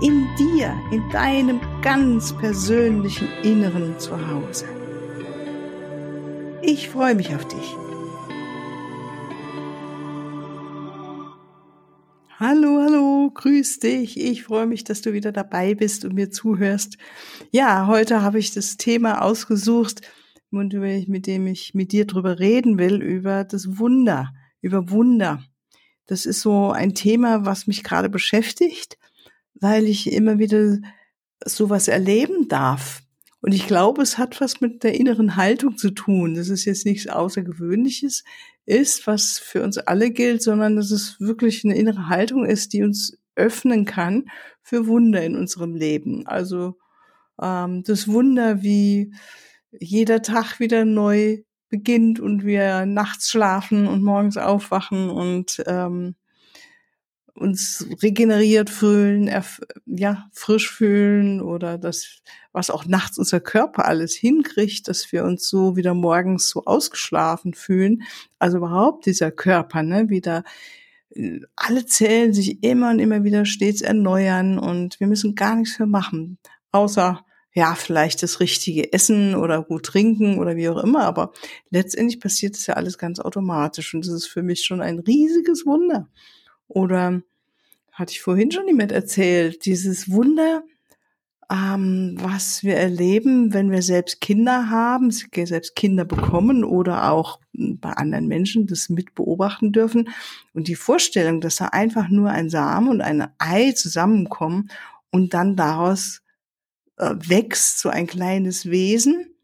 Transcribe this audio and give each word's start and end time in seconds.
in 0.00 0.26
dir, 0.36 0.76
in 0.90 1.08
deinem 1.10 1.60
ganz 1.80 2.36
persönlichen 2.36 3.28
Inneren 3.42 3.98
zu 3.98 4.14
Hause. 4.28 4.66
Ich 6.62 6.88
freue 6.88 7.14
mich 7.14 7.34
auf 7.34 7.46
dich. 7.46 7.76
Hallo, 12.40 12.82
hallo, 12.82 13.30
grüß 13.32 13.78
dich. 13.78 14.18
Ich 14.18 14.42
freue 14.42 14.66
mich, 14.66 14.82
dass 14.82 15.00
du 15.00 15.12
wieder 15.12 15.30
dabei 15.30 15.74
bist 15.74 16.04
und 16.04 16.14
mir 16.14 16.30
zuhörst. 16.30 16.98
Ja, 17.52 17.86
heute 17.86 18.22
habe 18.22 18.40
ich 18.40 18.52
das 18.52 18.76
Thema 18.76 19.22
ausgesucht, 19.22 20.00
mit 20.50 21.26
dem 21.26 21.46
ich 21.46 21.74
mit 21.74 21.92
dir 21.92 22.06
drüber 22.06 22.38
reden 22.40 22.78
will, 22.78 23.00
über 23.00 23.44
das 23.44 23.78
Wunder, 23.78 24.32
über 24.60 24.90
Wunder. 24.90 25.42
Das 26.06 26.26
ist 26.26 26.40
so 26.40 26.70
ein 26.70 26.94
Thema, 26.94 27.46
was 27.46 27.66
mich 27.66 27.84
gerade 27.84 28.08
beschäftigt 28.08 28.98
weil 29.54 29.86
ich 29.86 30.12
immer 30.12 30.38
wieder 30.38 30.78
sowas 31.44 31.88
erleben 31.88 32.48
darf. 32.48 33.02
Und 33.40 33.52
ich 33.52 33.66
glaube, 33.66 34.02
es 34.02 34.16
hat 34.16 34.40
was 34.40 34.60
mit 34.60 34.82
der 34.84 34.94
inneren 34.98 35.36
Haltung 35.36 35.76
zu 35.76 35.90
tun. 35.90 36.34
Das 36.34 36.48
ist 36.48 36.64
jetzt 36.64 36.86
nichts 36.86 37.06
Außergewöhnliches 37.06 38.24
ist, 38.66 39.06
was 39.06 39.38
für 39.38 39.62
uns 39.62 39.76
alle 39.76 40.10
gilt, 40.10 40.42
sondern 40.42 40.76
dass 40.76 40.90
es 40.90 41.20
wirklich 41.20 41.64
eine 41.64 41.76
innere 41.76 42.08
Haltung 42.08 42.46
ist, 42.46 42.72
die 42.72 42.82
uns 42.82 43.18
öffnen 43.36 43.84
kann 43.84 44.30
für 44.62 44.86
Wunder 44.86 45.22
in 45.22 45.36
unserem 45.36 45.74
Leben. 45.74 46.26
Also 46.26 46.78
ähm, 47.40 47.82
das 47.84 48.08
Wunder, 48.08 48.62
wie 48.62 49.12
jeder 49.72 50.22
Tag 50.22 50.60
wieder 50.60 50.84
neu 50.84 51.42
beginnt 51.68 52.20
und 52.20 52.44
wir 52.44 52.86
nachts 52.86 53.28
schlafen 53.28 53.86
und 53.86 54.02
morgens 54.02 54.36
aufwachen 54.36 55.10
und 55.10 55.62
ähm, 55.66 56.14
uns 57.34 57.86
regeneriert 58.00 58.70
fühlen, 58.70 59.28
ja, 59.86 60.30
frisch 60.32 60.70
fühlen 60.70 61.40
oder 61.40 61.78
das, 61.78 62.22
was 62.52 62.70
auch 62.70 62.86
nachts 62.86 63.18
unser 63.18 63.40
Körper 63.40 63.86
alles 63.86 64.14
hinkriegt, 64.14 64.86
dass 64.86 65.10
wir 65.12 65.24
uns 65.24 65.48
so 65.48 65.76
wieder 65.76 65.94
morgens 65.94 66.48
so 66.48 66.64
ausgeschlafen 66.64 67.54
fühlen. 67.54 68.02
Also 68.38 68.58
überhaupt 68.58 69.06
dieser 69.06 69.32
Körper, 69.32 69.82
ne, 69.82 70.08
wieder 70.10 70.44
äh, 71.10 71.40
alle 71.56 71.86
Zellen 71.86 72.32
sich 72.32 72.62
immer 72.62 72.90
und 72.90 73.00
immer 73.00 73.24
wieder 73.24 73.44
stets 73.46 73.82
erneuern 73.82 74.58
und 74.58 75.00
wir 75.00 75.08
müssen 75.08 75.34
gar 75.34 75.56
nichts 75.56 75.78
mehr 75.78 75.88
machen, 75.88 76.38
außer 76.70 77.24
ja, 77.56 77.76
vielleicht 77.76 78.22
das 78.22 78.40
richtige 78.40 78.92
Essen 78.92 79.36
oder 79.36 79.62
gut 79.62 79.86
trinken 79.86 80.38
oder 80.38 80.56
wie 80.56 80.68
auch 80.68 80.82
immer, 80.82 81.04
aber 81.04 81.32
letztendlich 81.70 82.20
passiert 82.20 82.56
es 82.56 82.66
ja 82.66 82.74
alles 82.74 82.98
ganz 82.98 83.20
automatisch 83.20 83.94
und 83.94 84.04
das 84.04 84.12
ist 84.12 84.26
für 84.26 84.42
mich 84.42 84.64
schon 84.64 84.80
ein 84.80 84.98
riesiges 84.98 85.64
Wunder. 85.64 86.08
Oder 86.68 87.22
hatte 87.92 88.12
ich 88.12 88.22
vorhin 88.22 88.50
schon 88.50 88.66
jemand 88.66 88.92
erzählt, 88.92 89.64
dieses 89.66 90.10
Wunder, 90.10 90.62
ähm, 91.50 92.16
was 92.20 92.62
wir 92.64 92.76
erleben, 92.76 93.52
wenn 93.52 93.70
wir 93.70 93.82
selbst 93.82 94.20
Kinder 94.20 94.70
haben, 94.70 95.10
selbst 95.10 95.76
Kinder 95.76 96.04
bekommen 96.04 96.64
oder 96.64 97.10
auch 97.10 97.40
bei 97.52 97.90
anderen 97.90 98.26
Menschen 98.26 98.66
das 98.66 98.88
mit 98.88 99.14
beobachten 99.14 99.72
dürfen. 99.72 100.08
Und 100.52 100.68
die 100.68 100.74
Vorstellung, 100.74 101.40
dass 101.40 101.56
da 101.56 101.66
einfach 101.66 102.08
nur 102.08 102.30
ein 102.30 102.50
Samen 102.50 102.88
und 102.88 103.00
ein 103.00 103.28
Ei 103.38 103.72
zusammenkommen 103.72 104.70
und 105.10 105.34
dann 105.34 105.54
daraus 105.54 106.22
äh, 106.96 107.14
wächst 107.16 107.80
so 107.80 107.88
ein 107.88 108.06
kleines 108.06 108.66
Wesen, 108.66 109.34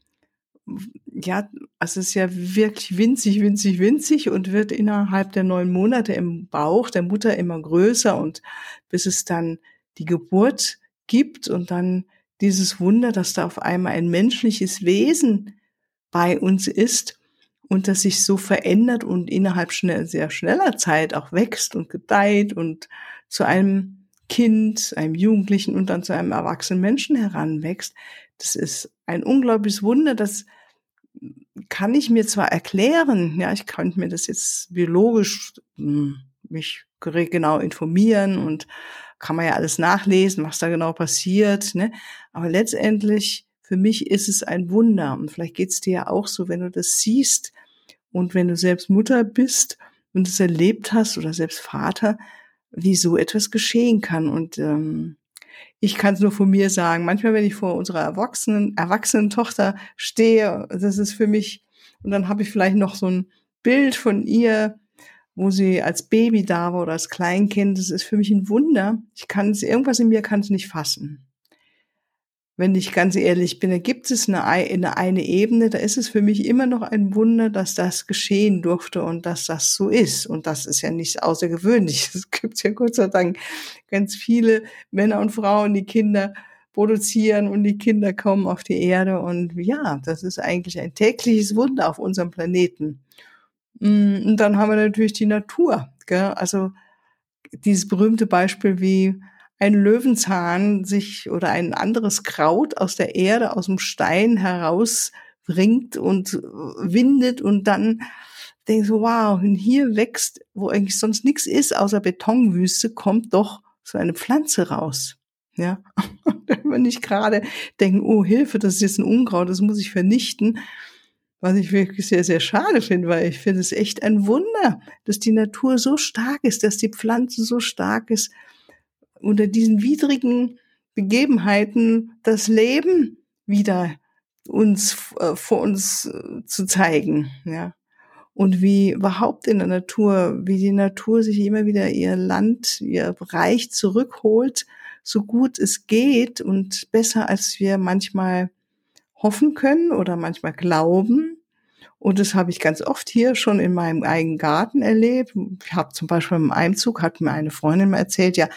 ja, 1.12 1.48
es 1.78 1.96
ist 1.96 2.14
ja 2.14 2.28
wirklich 2.30 2.96
winzig, 2.96 3.40
winzig, 3.40 3.78
winzig 3.78 4.30
und 4.30 4.52
wird 4.52 4.72
innerhalb 4.72 5.32
der 5.32 5.44
neun 5.44 5.72
Monate 5.72 6.12
im 6.12 6.48
Bauch 6.48 6.90
der 6.90 7.02
Mutter 7.02 7.36
immer 7.36 7.60
größer 7.60 8.16
und 8.18 8.42
bis 8.88 9.06
es 9.06 9.24
dann 9.24 9.58
die 9.98 10.04
Geburt 10.04 10.78
gibt 11.06 11.48
und 11.48 11.70
dann 11.70 12.04
dieses 12.40 12.80
Wunder, 12.80 13.12
dass 13.12 13.32
da 13.32 13.44
auf 13.44 13.60
einmal 13.60 13.92
ein 13.92 14.08
menschliches 14.08 14.84
Wesen 14.84 15.54
bei 16.10 16.38
uns 16.38 16.68
ist 16.68 17.18
und 17.68 17.86
das 17.86 18.02
sich 18.02 18.24
so 18.24 18.36
verändert 18.36 19.04
und 19.04 19.30
innerhalb 19.30 19.72
schnell, 19.72 20.06
sehr 20.06 20.30
schneller 20.30 20.76
Zeit 20.76 21.14
auch 21.14 21.32
wächst 21.32 21.76
und 21.76 21.88
gedeiht 21.88 22.52
und 22.52 22.88
zu 23.28 23.44
einem 23.44 24.06
Kind, 24.28 24.94
einem 24.96 25.14
Jugendlichen 25.14 25.76
und 25.76 25.90
dann 25.90 26.02
zu 26.02 26.12
einem 26.12 26.32
erwachsenen 26.32 26.80
Menschen 26.80 27.16
heranwächst. 27.16 27.94
Das 28.38 28.54
ist 28.54 28.92
ein 29.06 29.22
unglaubliches 29.22 29.82
Wunder, 29.82 30.14
das 30.14 30.46
kann 31.68 31.94
ich 31.94 32.10
mir 32.10 32.26
zwar 32.26 32.50
erklären, 32.52 33.38
ja, 33.40 33.52
ich 33.52 33.66
könnte 33.66 33.98
mir 34.00 34.08
das 34.08 34.26
jetzt 34.26 34.72
biologisch 34.72 35.54
hm, 35.76 36.16
mich 36.48 36.84
genau 37.00 37.58
informieren 37.58 38.38
und 38.38 38.66
kann 39.18 39.36
man 39.36 39.46
ja 39.46 39.52
alles 39.52 39.78
nachlesen, 39.78 40.44
was 40.44 40.58
da 40.58 40.68
genau 40.68 40.92
passiert, 40.92 41.74
ne? 41.74 41.92
Aber 42.32 42.48
letztendlich 42.48 43.46
für 43.62 43.76
mich 43.76 44.10
ist 44.10 44.28
es 44.28 44.42
ein 44.42 44.70
Wunder 44.70 45.14
und 45.14 45.30
vielleicht 45.30 45.54
geht's 45.54 45.80
dir 45.80 45.92
ja 45.92 46.06
auch 46.08 46.26
so, 46.26 46.48
wenn 46.48 46.60
du 46.60 46.70
das 46.70 46.98
siehst 47.00 47.52
und 48.12 48.34
wenn 48.34 48.48
du 48.48 48.56
selbst 48.56 48.90
Mutter 48.90 49.22
bist 49.22 49.78
und 50.12 50.26
es 50.26 50.40
erlebt 50.40 50.92
hast 50.92 51.18
oder 51.18 51.32
selbst 51.32 51.60
Vater, 51.60 52.18
wie 52.72 52.96
so 52.96 53.16
etwas 53.16 53.50
geschehen 53.50 54.00
kann 54.00 54.28
und 54.28 54.58
ähm, 54.58 55.16
ich 55.80 55.96
kann 55.96 56.14
es 56.14 56.20
nur 56.20 56.32
von 56.32 56.50
mir 56.50 56.70
sagen. 56.70 57.04
Manchmal, 57.04 57.34
wenn 57.34 57.44
ich 57.44 57.54
vor 57.54 57.74
unserer 57.74 58.00
erwachsenen, 58.00 58.76
erwachsenen 58.76 59.30
Tochter 59.30 59.76
stehe, 59.96 60.66
das 60.68 60.98
ist 60.98 61.12
für 61.12 61.26
mich, 61.26 61.64
und 62.02 62.10
dann 62.10 62.28
habe 62.28 62.42
ich 62.42 62.50
vielleicht 62.50 62.76
noch 62.76 62.94
so 62.94 63.06
ein 63.06 63.26
Bild 63.62 63.94
von 63.94 64.26
ihr, 64.26 64.78
wo 65.34 65.50
sie 65.50 65.82
als 65.82 66.02
Baby 66.02 66.44
da 66.44 66.72
war 66.72 66.82
oder 66.82 66.92
als 66.92 67.08
Kleinkind. 67.08 67.78
Das 67.78 67.90
ist 67.90 68.02
für 68.02 68.16
mich 68.16 68.30
ein 68.30 68.48
Wunder. 68.48 68.98
Ich 69.14 69.28
kann 69.28 69.50
es, 69.50 69.62
irgendwas 69.62 69.98
in 69.98 70.08
mir 70.08 70.22
kann 70.22 70.40
es 70.40 70.50
nicht 70.50 70.68
fassen 70.68 71.29
wenn 72.60 72.74
ich 72.74 72.92
ganz 72.92 73.16
ehrlich 73.16 73.58
bin, 73.58 73.70
da 73.70 73.78
gibt 73.78 74.10
es 74.10 74.28
eine, 74.28 74.44
eine, 74.44 74.98
eine 74.98 75.24
Ebene, 75.24 75.70
da 75.70 75.78
ist 75.78 75.96
es 75.96 76.10
für 76.10 76.20
mich 76.20 76.44
immer 76.44 76.66
noch 76.66 76.82
ein 76.82 77.14
Wunder, 77.14 77.48
dass 77.48 77.74
das 77.74 78.06
geschehen 78.06 78.60
durfte 78.60 79.02
und 79.02 79.24
dass 79.24 79.46
das 79.46 79.74
so 79.74 79.88
ist. 79.88 80.26
Und 80.26 80.46
das 80.46 80.66
ist 80.66 80.82
ja 80.82 80.90
nichts 80.90 81.16
Außergewöhnliches. 81.16 82.14
Es 82.14 82.30
gibt 82.30 82.62
ja 82.62 82.70
Gott 82.72 82.96
sei 82.96 83.06
Dank 83.06 83.38
ganz 83.90 84.14
viele 84.14 84.64
Männer 84.90 85.20
und 85.20 85.30
Frauen, 85.30 85.72
die 85.72 85.86
Kinder 85.86 86.34
produzieren 86.74 87.48
und 87.48 87.64
die 87.64 87.78
Kinder 87.78 88.12
kommen 88.12 88.46
auf 88.46 88.62
die 88.62 88.82
Erde. 88.82 89.20
Und 89.20 89.54
ja, 89.56 89.98
das 90.04 90.22
ist 90.22 90.38
eigentlich 90.38 90.78
ein 90.78 90.92
tägliches 90.92 91.56
Wunder 91.56 91.88
auf 91.88 91.98
unserem 91.98 92.30
Planeten. 92.30 93.00
Mm, 93.78 94.16
und 94.26 94.36
dann 94.36 94.58
haben 94.58 94.68
wir 94.68 94.76
natürlich 94.76 95.14
die 95.14 95.24
Natur. 95.24 95.88
Gell? 96.06 96.34
Also 96.34 96.72
dieses 97.52 97.88
berühmte 97.88 98.26
Beispiel, 98.26 98.80
wie 98.80 99.14
ein 99.60 99.74
Löwenzahn 99.74 100.84
sich 100.84 101.30
oder 101.30 101.50
ein 101.50 101.74
anderes 101.74 102.24
Kraut 102.24 102.78
aus 102.78 102.96
der 102.96 103.14
Erde, 103.14 103.56
aus 103.56 103.66
dem 103.66 103.78
Stein 103.78 104.38
herausbringt 104.38 105.98
und 105.98 106.32
windet 106.32 107.42
und 107.42 107.64
dann 107.64 108.00
denkst 108.66 108.88
du, 108.88 109.00
wow, 109.00 109.40
und 109.40 109.54
hier 109.54 109.96
wächst, 109.96 110.40
wo 110.54 110.68
eigentlich 110.68 110.98
sonst 110.98 111.24
nichts 111.24 111.46
ist, 111.46 111.76
außer 111.76 112.00
Betonwüste, 112.00 112.90
kommt 112.90 113.34
doch 113.34 113.62
so 113.84 113.98
eine 113.98 114.14
Pflanze 114.14 114.70
raus. 114.70 115.16
Ja, 115.56 115.82
wenn 116.64 116.86
ich 116.86 117.02
gerade 117.02 117.42
denke, 117.80 118.02
oh 118.02 118.24
Hilfe, 118.24 118.58
das 118.58 118.76
ist 118.76 118.80
jetzt 118.80 118.98
ein 118.98 119.04
Unkraut, 119.04 119.50
das 119.50 119.60
muss 119.60 119.78
ich 119.78 119.90
vernichten, 119.90 120.58
was 121.40 121.56
ich 121.56 121.72
wirklich 121.72 122.06
sehr, 122.06 122.24
sehr 122.24 122.40
schade 122.40 122.80
finde, 122.80 123.08
weil 123.08 123.28
ich 123.28 123.38
finde 123.38 123.60
es 123.60 123.72
echt 123.72 124.02
ein 124.02 124.26
Wunder, 124.26 124.80
dass 125.04 125.18
die 125.18 125.32
Natur 125.32 125.76
so 125.76 125.98
stark 125.98 126.40
ist, 126.42 126.62
dass 126.62 126.78
die 126.78 126.90
Pflanze 126.90 127.44
so 127.44 127.60
stark 127.60 128.10
ist, 128.10 128.30
unter 129.20 129.46
diesen 129.46 129.82
widrigen 129.82 130.58
Begebenheiten 130.94 132.18
das 132.22 132.48
Leben 132.48 133.18
wieder 133.46 133.96
uns 134.48 134.96
äh, 135.18 135.36
vor 135.36 135.60
uns 135.60 136.06
äh, 136.06 136.44
zu 136.46 136.66
zeigen, 136.66 137.30
ja. 137.44 137.74
Und 138.32 138.62
wie 138.62 138.92
überhaupt 138.92 139.46
in 139.48 139.58
der 139.58 139.66
Natur, 139.66 140.40
wie 140.44 140.56
die 140.56 140.72
Natur 140.72 141.22
sich 141.22 141.38
immer 141.40 141.66
wieder 141.66 141.90
ihr 141.90 142.16
Land, 142.16 142.80
ihr 142.80 143.14
Reich 143.20 143.70
zurückholt, 143.70 144.66
so 145.02 145.24
gut 145.24 145.58
es 145.58 145.86
geht 145.86 146.40
und 146.40 146.90
besser 146.90 147.28
als 147.28 147.60
wir 147.60 147.76
manchmal 147.76 148.50
hoffen 149.16 149.54
können 149.54 149.92
oder 149.92 150.16
manchmal 150.16 150.52
glauben. 150.52 151.36
Und 151.98 152.18
das 152.18 152.34
habe 152.34 152.50
ich 152.50 152.60
ganz 152.60 152.80
oft 152.80 153.10
hier 153.10 153.34
schon 153.34 153.60
in 153.60 153.74
meinem 153.74 154.02
eigenen 154.04 154.38
Garten 154.38 154.80
erlebt. 154.80 155.34
Ich 155.64 155.72
habe 155.74 155.92
zum 155.92 156.06
Beispiel 156.06 156.38
im 156.38 156.50
Einzug, 156.50 157.02
hat 157.02 157.20
mir 157.20 157.32
eine 157.32 157.50
Freundin 157.50 157.90
mal 157.90 157.98
erzählt, 157.98 158.38
ja, 158.38 158.48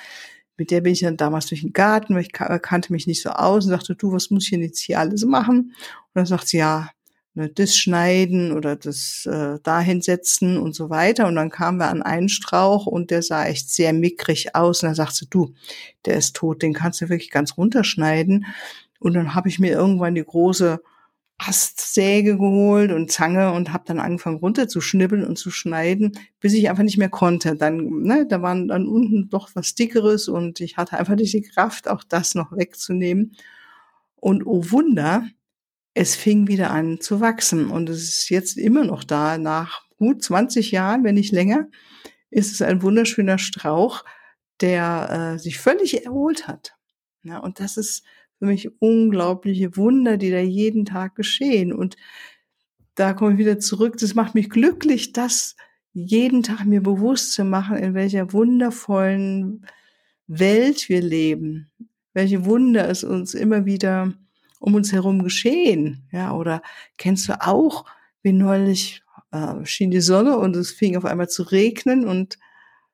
mit 0.57 0.71
der 0.71 0.81
bin 0.81 0.93
ich 0.93 0.99
dann 0.99 1.17
damals 1.17 1.47
durch 1.47 1.61
den 1.61 1.73
Garten, 1.73 2.15
weil 2.15 2.23
ich 2.23 2.31
kannte 2.31 2.93
mich 2.93 3.07
nicht 3.07 3.21
so 3.21 3.29
aus 3.29 3.65
und 3.65 3.71
sagte, 3.71 3.95
du, 3.95 4.11
was 4.11 4.29
muss 4.29 4.43
ich 4.43 4.51
denn 4.51 4.61
jetzt 4.61 4.79
hier 4.79 4.99
alles 4.99 5.25
machen? 5.25 5.57
Und 5.59 6.13
dann 6.13 6.25
sagt 6.25 6.47
sie, 6.47 6.57
ja, 6.57 6.89
ne, 7.33 7.49
das 7.49 7.75
schneiden 7.75 8.51
oder 8.51 8.75
das 8.75 9.25
äh, 9.25 9.59
dahin 9.63 10.01
setzen 10.01 10.57
und 10.57 10.75
so 10.75 10.89
weiter. 10.89 11.27
Und 11.27 11.35
dann 11.35 11.49
kamen 11.49 11.79
wir 11.79 11.87
an 11.87 12.03
einen 12.03 12.29
Strauch 12.29 12.85
und 12.85 13.11
der 13.11 13.23
sah 13.23 13.45
echt 13.45 13.69
sehr 13.69 13.93
mickrig 13.93 14.55
aus. 14.55 14.83
Und 14.83 14.87
dann 14.87 14.95
sagte 14.95 15.15
sie, 15.15 15.27
du, 15.29 15.53
der 16.05 16.17
ist 16.17 16.35
tot, 16.35 16.61
den 16.61 16.73
kannst 16.73 17.01
du 17.01 17.09
wirklich 17.09 17.31
ganz 17.31 17.57
runterschneiden. 17.57 18.45
Und 18.99 19.13
dann 19.15 19.35
habe 19.35 19.49
ich 19.49 19.59
mir 19.59 19.71
irgendwann 19.71 20.15
die 20.15 20.23
große 20.23 20.81
Astsäge 21.37 22.37
geholt 22.37 22.91
und 22.91 23.11
Zange 23.11 23.51
und 23.51 23.73
habe 23.73 23.83
dann 23.87 23.99
angefangen 23.99 24.37
runterzuschnibbeln 24.37 25.25
und 25.25 25.37
zu 25.37 25.51
schneiden, 25.51 26.17
bis 26.39 26.53
ich 26.53 26.69
einfach 26.69 26.83
nicht 26.83 26.97
mehr 26.97 27.09
konnte. 27.09 27.55
Dann, 27.55 28.01
ne, 28.03 28.25
da 28.27 28.41
waren 28.41 28.67
dann 28.67 28.87
unten 28.87 29.29
doch 29.29 29.49
was 29.53 29.75
dickeres 29.75 30.27
und 30.27 30.59
ich 30.61 30.77
hatte 30.77 30.97
einfach 30.97 31.15
nicht 31.15 31.33
die 31.33 31.41
Kraft, 31.41 31.87
auch 31.87 32.03
das 32.03 32.35
noch 32.35 32.51
wegzunehmen. 32.51 33.35
Und 34.15 34.45
oh 34.45 34.71
Wunder, 34.71 35.27
es 35.93 36.15
fing 36.15 36.47
wieder 36.47 36.71
an 36.71 37.01
zu 37.01 37.19
wachsen 37.19 37.69
und 37.69 37.89
es 37.89 38.03
ist 38.03 38.29
jetzt 38.29 38.57
immer 38.57 38.85
noch 38.85 39.03
da. 39.03 39.37
Nach 39.37 39.83
gut 39.97 40.23
20 40.23 40.71
Jahren, 40.71 41.03
wenn 41.03 41.15
nicht 41.15 41.31
länger, 41.31 41.67
ist 42.29 42.51
es 42.51 42.61
ein 42.61 42.81
wunderschöner 42.81 43.37
Strauch, 43.37 44.03
der 44.61 45.35
äh, 45.35 45.39
sich 45.39 45.59
völlig 45.59 46.05
erholt 46.05 46.47
hat. 46.47 46.75
Ja, 47.23 47.39
und 47.39 47.59
das 47.59 47.77
ist 47.77 48.03
für 48.43 48.47
mich 48.47 48.69
unglaubliche 48.81 49.77
Wunder, 49.77 50.17
die 50.17 50.29
da 50.29 50.39
jeden 50.39 50.83
Tag 50.83 51.15
geschehen. 51.15 51.71
Und 51.71 51.95
da 52.95 53.13
komme 53.13 53.33
ich 53.33 53.37
wieder 53.37 53.57
zurück. 53.57 53.95
Das 53.97 54.15
macht 54.15 54.35
mich 54.35 54.49
glücklich, 54.49 55.13
das 55.13 55.55
jeden 55.93 56.43
Tag 56.43 56.65
mir 56.65 56.81
bewusst 56.81 57.31
zu 57.31 57.45
machen, 57.45 57.77
in 57.77 57.93
welcher 57.93 58.33
wundervollen 58.33 59.65
Welt 60.27 60.89
wir 60.89 61.01
leben. 61.01 61.71
Welche 62.11 62.43
Wunder 62.43 62.89
es 62.89 63.05
uns 63.05 63.33
immer 63.33 63.63
wieder 63.65 64.13
um 64.59 64.75
uns 64.75 64.91
herum 64.91 65.23
geschehen. 65.23 66.09
Ja, 66.11 66.33
oder 66.33 66.61
kennst 66.97 67.29
du 67.29 67.41
auch, 67.41 67.85
wie 68.23 68.33
neulich 68.33 69.03
äh, 69.31 69.65
schien 69.65 69.89
die 69.89 70.01
Sonne 70.01 70.37
und 70.37 70.57
es 70.57 70.71
fing 70.71 70.97
auf 70.97 71.05
einmal 71.05 71.29
zu 71.29 71.43
regnen 71.43 72.05
und 72.05 72.37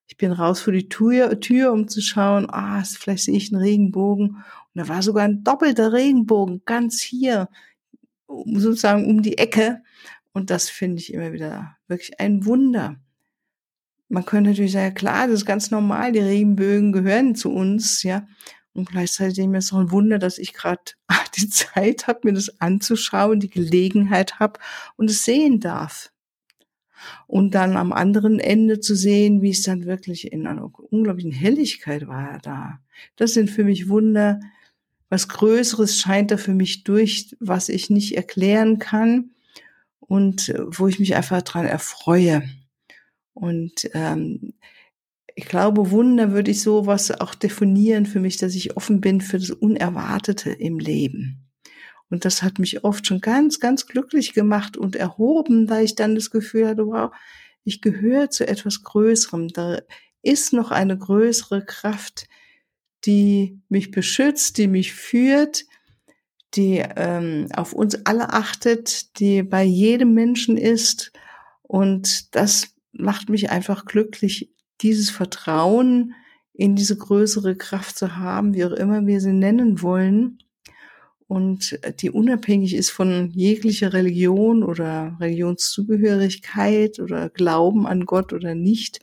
ich 0.10 0.18
bin 0.18 0.32
raus 0.32 0.60
vor 0.60 0.74
die 0.74 0.90
Tür, 0.90 1.40
Tür 1.40 1.72
um 1.72 1.88
zu 1.88 2.02
schauen, 2.02 2.48
ah, 2.50 2.84
vielleicht 2.84 3.26
sehe 3.26 3.38
ich 3.38 3.54
einen 3.54 3.62
Regenbogen. 3.62 4.30
Und 4.30 4.44
da 4.74 4.88
war 4.88 5.04
sogar 5.04 5.24
ein 5.24 5.44
doppelter 5.44 5.94
Regenbogen, 5.94 6.64
ganz 6.66 7.00
hier, 7.00 7.48
sozusagen 8.28 9.08
um 9.08 9.22
die 9.22 9.38
Ecke. 9.38 9.84
Und 10.34 10.50
das 10.50 10.68
finde 10.68 11.00
ich 11.00 11.14
immer 11.14 11.32
wieder 11.32 11.78
wirklich 11.88 12.20
ein 12.20 12.46
Wunder. 12.46 12.96
Man 14.08 14.26
könnte 14.26 14.50
natürlich 14.50 14.72
sagen, 14.72 14.96
klar, 14.96 15.28
das 15.28 15.42
ist 15.42 15.46
ganz 15.46 15.70
normal, 15.70 16.12
die 16.12 16.20
Regenbögen 16.20 16.92
gehören 16.92 17.36
zu 17.36 17.52
uns, 17.52 18.02
ja. 18.02 18.28
Und 18.74 18.90
gleichzeitig 18.90 19.38
ist 19.38 19.66
es 19.66 19.74
auch 19.74 19.78
ein 19.78 19.92
Wunder, 19.92 20.18
dass 20.18 20.40
ich 20.40 20.54
gerade 20.54 20.82
die 21.38 21.50
Zeit 21.50 22.08
habe, 22.08 22.22
mir 22.24 22.34
das 22.34 22.60
anzuschauen, 22.60 23.40
die 23.40 23.50
Gelegenheit 23.50 24.40
habe 24.40 24.60
und 24.96 25.12
es 25.12 25.24
sehen 25.24 25.60
darf 25.60 26.12
und 27.28 27.56
dann 27.56 27.78
am 27.78 27.92
anderen 27.92 28.40
Ende 28.40 28.80
zu 28.80 28.96
sehen, 28.96 29.42
wie 29.42 29.52
es 29.52 29.64
dann 29.64 29.86
wirklich 29.86 30.32
in 30.32 30.48
einer 30.48 30.72
unglaublichen 30.92 31.32
Helligkeit 31.32 32.08
war 32.08 32.40
da. 32.42 32.80
Das 33.16 33.34
sind 33.34 33.50
für 33.50 33.64
mich 33.64 33.90
Wunder. 33.90 34.40
Was 35.10 35.28
Größeres 35.28 35.98
scheint 35.98 36.32
da 36.32 36.38
für 36.38 36.54
mich 36.54 36.84
durch, 36.84 37.36
was 37.40 37.70
ich 37.70 37.90
nicht 37.90 38.16
erklären 38.16 38.78
kann 38.80 39.32
und 40.00 40.50
äh, 40.50 40.60
wo 40.68 40.88
ich 40.88 41.00
mich 41.00 41.16
einfach 41.16 41.42
dran 41.42 41.66
erfreue. 41.66 42.44
Und 43.34 43.90
ähm, 43.94 44.54
ich 45.36 45.46
glaube, 45.46 45.92
Wunder 45.92 46.32
würde 46.32 46.52
ich 46.52 46.62
sowas 46.62 47.12
auch 47.12 47.34
definieren 47.34 48.06
für 48.06 48.20
mich, 48.20 48.38
dass 48.38 48.56
ich 48.56 48.76
offen 48.76 49.00
bin 49.00 49.22
für 49.22 49.40
das 49.40 49.52
Unerwartete 49.52 50.52
im 50.52 50.80
Leben. 50.80 51.49
Und 52.10 52.26
das 52.26 52.42
hat 52.42 52.60
mich 52.60 52.84
oft 52.84 53.06
schon 53.06 53.22
ganz, 53.22 53.60
ganz 53.60 53.86
glücklich 53.86 54.34
gemacht 54.34 54.78
und 54.78 54.96
erhoben, 54.96 55.70
weil 55.70 55.86
ich 55.86 55.96
dann 55.96 56.16
das 56.16 56.32
Gefühl 56.32 56.68
hatte, 56.68 56.88
wow, 56.88 57.12
ich 57.64 57.82
gehöre 57.82 58.30
zu 58.30 58.48
etwas 58.48 58.84
Größerem. 58.84 59.50
Da 59.50 59.80
ist 60.22 60.54
noch 60.54 60.72
eine 60.72 60.98
größere 60.98 61.64
Kraft, 61.64 62.28
die 63.06 63.62
mich 63.70 63.92
beschützt, 63.92 64.58
die 64.58 64.68
mich 64.68 64.94
führt, 64.94 65.66
die 66.56 66.84
ähm, 66.96 67.48
auf 67.54 67.74
uns 67.74 68.06
alle 68.06 68.34
achtet, 68.34 69.20
die 69.20 69.44
bei 69.44 69.64
jedem 69.64 70.14
Menschen 70.14 70.58
ist. 70.58 71.12
Und 71.62 72.36
das 72.36 72.76
macht 72.92 73.30
mich 73.30 73.52
einfach 73.52 73.86
glücklich, 73.86 74.52
dieses 74.82 75.12
Vertrauen 75.12 76.16
in 76.54 76.76
diese 76.76 76.98
größere 76.98 77.56
Kraft 77.56 77.98
zu 77.98 78.18
haben, 78.18 78.56
wie 78.56 78.66
auch 78.66 78.72
immer 78.72 79.06
wir 79.06 79.22
sie 79.22 79.32
nennen 79.32 79.82
wollen 79.82 80.40
und 81.30 81.80
die 82.02 82.10
unabhängig 82.10 82.74
ist 82.74 82.90
von 82.90 83.30
jeglicher 83.36 83.94
Religion 83.94 84.64
oder 84.64 85.16
Religionszugehörigkeit 85.20 87.00
oder 87.00 87.30
Glauben 87.30 87.86
an 87.86 88.08
Gott 88.08 88.34
oder 88.34 88.56
nicht. 88.56 89.00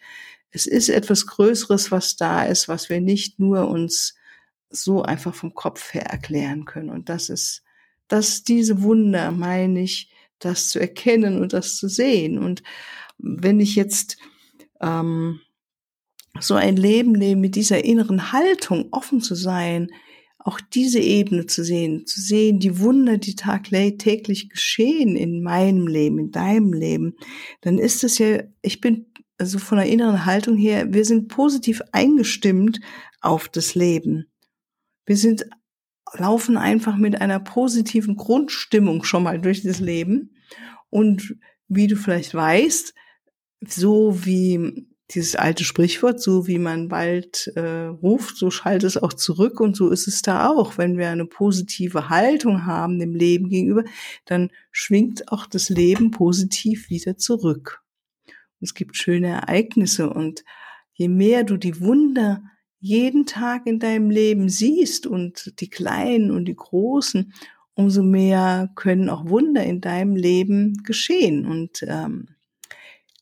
Es 0.50 0.66
ist 0.66 0.88
etwas 0.88 1.28
Größeres, 1.28 1.92
was 1.92 2.16
da 2.16 2.42
ist, 2.42 2.66
was 2.66 2.90
wir 2.90 3.00
nicht 3.00 3.38
nur 3.38 3.68
uns 3.68 4.16
so 4.70 5.02
einfach 5.02 5.36
vom 5.36 5.54
Kopf 5.54 5.94
her 5.94 6.06
erklären 6.06 6.64
können. 6.64 6.90
Und 6.90 7.10
das 7.10 7.28
ist, 7.28 7.62
dass 8.08 8.42
diese 8.42 8.82
Wunder, 8.82 9.30
meine 9.30 9.82
ich, 9.82 10.10
das 10.40 10.68
zu 10.68 10.80
erkennen 10.80 11.40
und 11.40 11.52
das 11.52 11.76
zu 11.76 11.88
sehen. 11.88 12.38
Und 12.38 12.64
wenn 13.18 13.60
ich 13.60 13.76
jetzt 13.76 14.16
ähm, 14.80 15.38
so 16.40 16.54
ein 16.54 16.76
Leben 16.76 17.14
lebe 17.14 17.38
mit 17.38 17.54
dieser 17.54 17.84
inneren 17.84 18.32
Haltung, 18.32 18.88
offen 18.90 19.20
zu 19.20 19.36
sein, 19.36 19.92
auch 20.46 20.60
diese 20.60 21.00
Ebene 21.00 21.46
zu 21.46 21.64
sehen, 21.64 22.06
zu 22.06 22.20
sehen, 22.20 22.60
die 22.60 22.78
Wunder, 22.78 23.18
die 23.18 23.34
tagtäglich 23.34 24.48
geschehen 24.48 25.16
in 25.16 25.42
meinem 25.42 25.88
Leben, 25.88 26.20
in 26.20 26.30
deinem 26.30 26.72
Leben, 26.72 27.16
dann 27.62 27.78
ist 27.78 28.04
es 28.04 28.18
ja, 28.18 28.44
ich 28.62 28.80
bin 28.80 29.06
also 29.38 29.58
von 29.58 29.78
der 29.78 29.88
inneren 29.88 30.24
Haltung 30.24 30.56
her, 30.56 30.94
wir 30.94 31.04
sind 31.04 31.26
positiv 31.26 31.82
eingestimmt 31.90 32.78
auf 33.20 33.48
das 33.48 33.74
Leben. 33.74 34.26
Wir 35.04 35.16
sind, 35.16 35.46
laufen 36.12 36.56
einfach 36.56 36.96
mit 36.96 37.20
einer 37.20 37.40
positiven 37.40 38.14
Grundstimmung 38.14 39.02
schon 39.02 39.24
mal 39.24 39.40
durch 39.40 39.64
das 39.64 39.80
Leben. 39.80 40.36
Und 40.90 41.36
wie 41.66 41.88
du 41.88 41.96
vielleicht 41.96 42.32
weißt, 42.32 42.94
so 43.66 44.24
wie 44.24 44.86
dieses 45.12 45.36
alte 45.36 45.64
Sprichwort, 45.64 46.20
so 46.20 46.46
wie 46.46 46.58
man 46.58 46.88
bald 46.88 47.52
äh, 47.54 47.86
ruft, 47.86 48.36
so 48.36 48.50
schallt 48.50 48.82
es 48.82 48.96
auch 48.96 49.12
zurück 49.12 49.60
und 49.60 49.76
so 49.76 49.90
ist 49.90 50.08
es 50.08 50.22
da 50.22 50.48
auch. 50.48 50.78
Wenn 50.78 50.98
wir 50.98 51.10
eine 51.10 51.26
positive 51.26 52.08
Haltung 52.08 52.66
haben 52.66 52.98
dem 52.98 53.14
Leben 53.14 53.48
gegenüber, 53.48 53.84
dann 54.24 54.50
schwingt 54.72 55.30
auch 55.30 55.46
das 55.46 55.68
Leben 55.68 56.10
positiv 56.10 56.90
wieder 56.90 57.16
zurück. 57.16 57.82
Und 58.26 58.64
es 58.68 58.74
gibt 58.74 58.96
schöne 58.96 59.28
Ereignisse 59.28 60.10
und 60.10 60.44
je 60.92 61.08
mehr 61.08 61.44
du 61.44 61.56
die 61.56 61.80
Wunder 61.80 62.42
jeden 62.80 63.26
Tag 63.26 63.66
in 63.66 63.78
deinem 63.78 64.10
Leben 64.10 64.48
siehst 64.48 65.06
und 65.06 65.60
die 65.60 65.70
kleinen 65.70 66.30
und 66.30 66.46
die 66.46 66.56
großen, 66.56 67.32
umso 67.74 68.02
mehr 68.02 68.70
können 68.74 69.08
auch 69.08 69.28
Wunder 69.28 69.62
in 69.62 69.80
deinem 69.80 70.16
Leben 70.16 70.82
geschehen 70.82 71.46
und 71.46 71.84
ähm, 71.86 72.35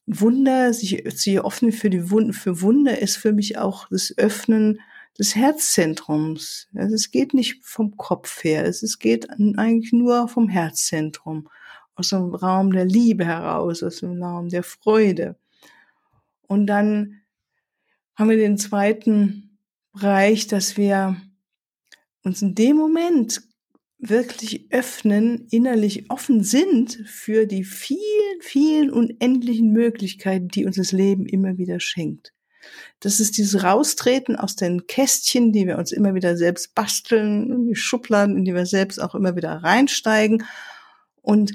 Wunder, 0.07 0.73
sich, 0.75 1.03
sich 1.15 1.41
öffnen 1.41 1.73
für 1.73 1.91
die 1.91 2.11
Wunder, 2.11 2.33
für 2.33 2.61
Wunder 2.61 2.99
ist 2.99 3.17
für 3.17 3.33
mich 3.33 3.59
auch 3.59 3.89
das 3.89 4.17
Öffnen 4.19 4.81
des 5.19 5.35
Herzzentrums. 5.35 6.69
Also 6.75 6.95
es 6.95 7.11
geht 7.11 7.35
nicht 7.35 7.65
vom 7.65 7.97
Kopf 7.97 8.45
her, 8.45 8.65
es 8.67 8.99
geht 8.99 9.31
eigentlich 9.31 9.93
nur 9.93 10.29
vom 10.29 10.49
Herzzentrum, 10.49 11.49
aus 11.95 12.11
dem 12.11 12.35
Raum 12.35 12.73
der 12.73 12.85
Liebe 12.85 13.25
heraus, 13.25 13.83
aus 13.83 14.01
dem 14.01 14.23
Raum 14.23 14.49
der 14.49 14.63
Freude. 14.63 15.37
Und 16.47 16.67
dann 16.67 17.21
haben 18.17 18.31
wir 18.31 18.37
den 18.37 18.59
zweiten 18.59 19.59
Bereich, 19.93 20.47
dass 20.47 20.77
wir 20.77 21.17
uns 22.23 22.43
in 22.43 22.55
dem 22.55 22.77
Moment 22.77 23.43
wirklich 24.09 24.67
öffnen, 24.71 25.47
innerlich 25.51 26.11
offen 26.11 26.43
sind 26.43 27.03
für 27.07 27.47
die 27.47 27.65
vielen, 27.65 28.41
vielen 28.41 28.91
unendlichen 28.91 29.73
Möglichkeiten, 29.73 30.49
die 30.49 30.65
uns 30.65 30.77
das 30.77 30.93
Leben 30.93 31.27
immer 31.27 31.59
wieder 31.59 31.81
schenkt. 31.81 32.33
Das 33.01 33.21
ist 33.21 33.37
dieses 33.37 33.63
Raustreten 33.63 34.37
aus 34.37 34.57
den 34.57 34.87
Kästchen, 34.87 35.53
die 35.53 35.67
wir 35.67 35.79
uns 35.79 35.93
immer 35.93 36.15
wieder 36.15 36.37
selbst 36.37 36.75
basteln, 36.75 37.67
die 37.69 37.75
Schubladen, 37.75 38.37
in 38.37 38.45
die 38.45 38.55
wir 38.55 38.67
selbst 38.67 39.01
auch 39.01 39.15
immer 39.15 39.37
wieder 39.37 39.51
reinsteigen 39.63 40.45
und 41.21 41.53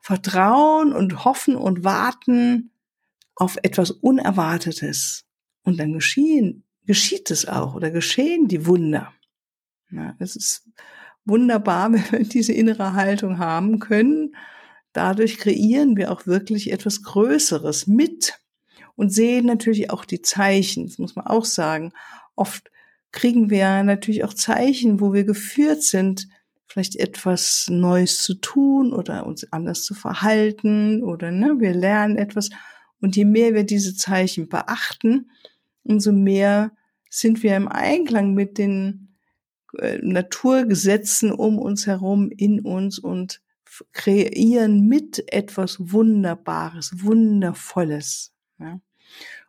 vertrauen 0.00 0.92
und 0.92 1.24
hoffen 1.24 1.56
und 1.56 1.84
warten 1.84 2.70
auf 3.34 3.56
etwas 3.62 3.90
Unerwartetes. 3.90 5.24
Und 5.62 5.78
dann 5.78 5.92
geschehen, 5.92 6.64
geschieht 6.84 7.30
es 7.30 7.46
auch 7.46 7.74
oder 7.74 7.90
geschehen 7.90 8.48
die 8.48 8.66
Wunder. 8.66 9.12
Ja, 9.90 10.14
es 10.18 10.36
ist 10.36 10.68
wunderbar, 11.26 11.92
wenn 11.92 12.10
wir 12.10 12.24
diese 12.24 12.52
innere 12.52 12.94
Haltung 12.94 13.38
haben 13.38 13.78
können. 13.78 14.34
Dadurch 14.92 15.36
kreieren 15.36 15.96
wir 15.96 16.10
auch 16.10 16.26
wirklich 16.26 16.72
etwas 16.72 17.02
Größeres 17.02 17.86
mit 17.86 18.38
und 18.94 19.12
sehen 19.12 19.44
natürlich 19.44 19.90
auch 19.90 20.06
die 20.06 20.22
Zeichen. 20.22 20.86
Das 20.86 20.98
muss 20.98 21.16
man 21.16 21.26
auch 21.26 21.44
sagen. 21.44 21.92
Oft 22.34 22.70
kriegen 23.12 23.50
wir 23.50 23.82
natürlich 23.82 24.24
auch 24.24 24.32
Zeichen, 24.32 25.00
wo 25.00 25.12
wir 25.12 25.24
geführt 25.24 25.82
sind, 25.82 26.28
vielleicht 26.66 26.96
etwas 26.96 27.68
Neues 27.70 28.22
zu 28.22 28.34
tun 28.34 28.92
oder 28.92 29.26
uns 29.26 29.50
anders 29.52 29.82
zu 29.82 29.94
verhalten 29.94 31.02
oder 31.02 31.30
ne, 31.30 31.56
wir 31.58 31.74
lernen 31.74 32.16
etwas. 32.16 32.50
Und 33.00 33.16
je 33.16 33.24
mehr 33.24 33.54
wir 33.54 33.64
diese 33.64 33.94
Zeichen 33.94 34.48
beachten, 34.48 35.30
umso 35.84 36.12
mehr 36.12 36.72
sind 37.08 37.42
wir 37.42 37.56
im 37.56 37.68
Einklang 37.68 38.34
mit 38.34 38.58
den 38.58 39.05
äh, 39.78 39.98
Naturgesetzen 40.02 41.32
um 41.32 41.58
uns 41.58 41.86
herum, 41.86 42.30
in 42.30 42.60
uns 42.60 42.98
und 42.98 43.40
kreieren 43.92 44.86
mit 44.86 45.32
etwas 45.32 45.76
Wunderbares, 45.78 47.02
Wundervolles. 47.02 48.32
Ja. 48.58 48.80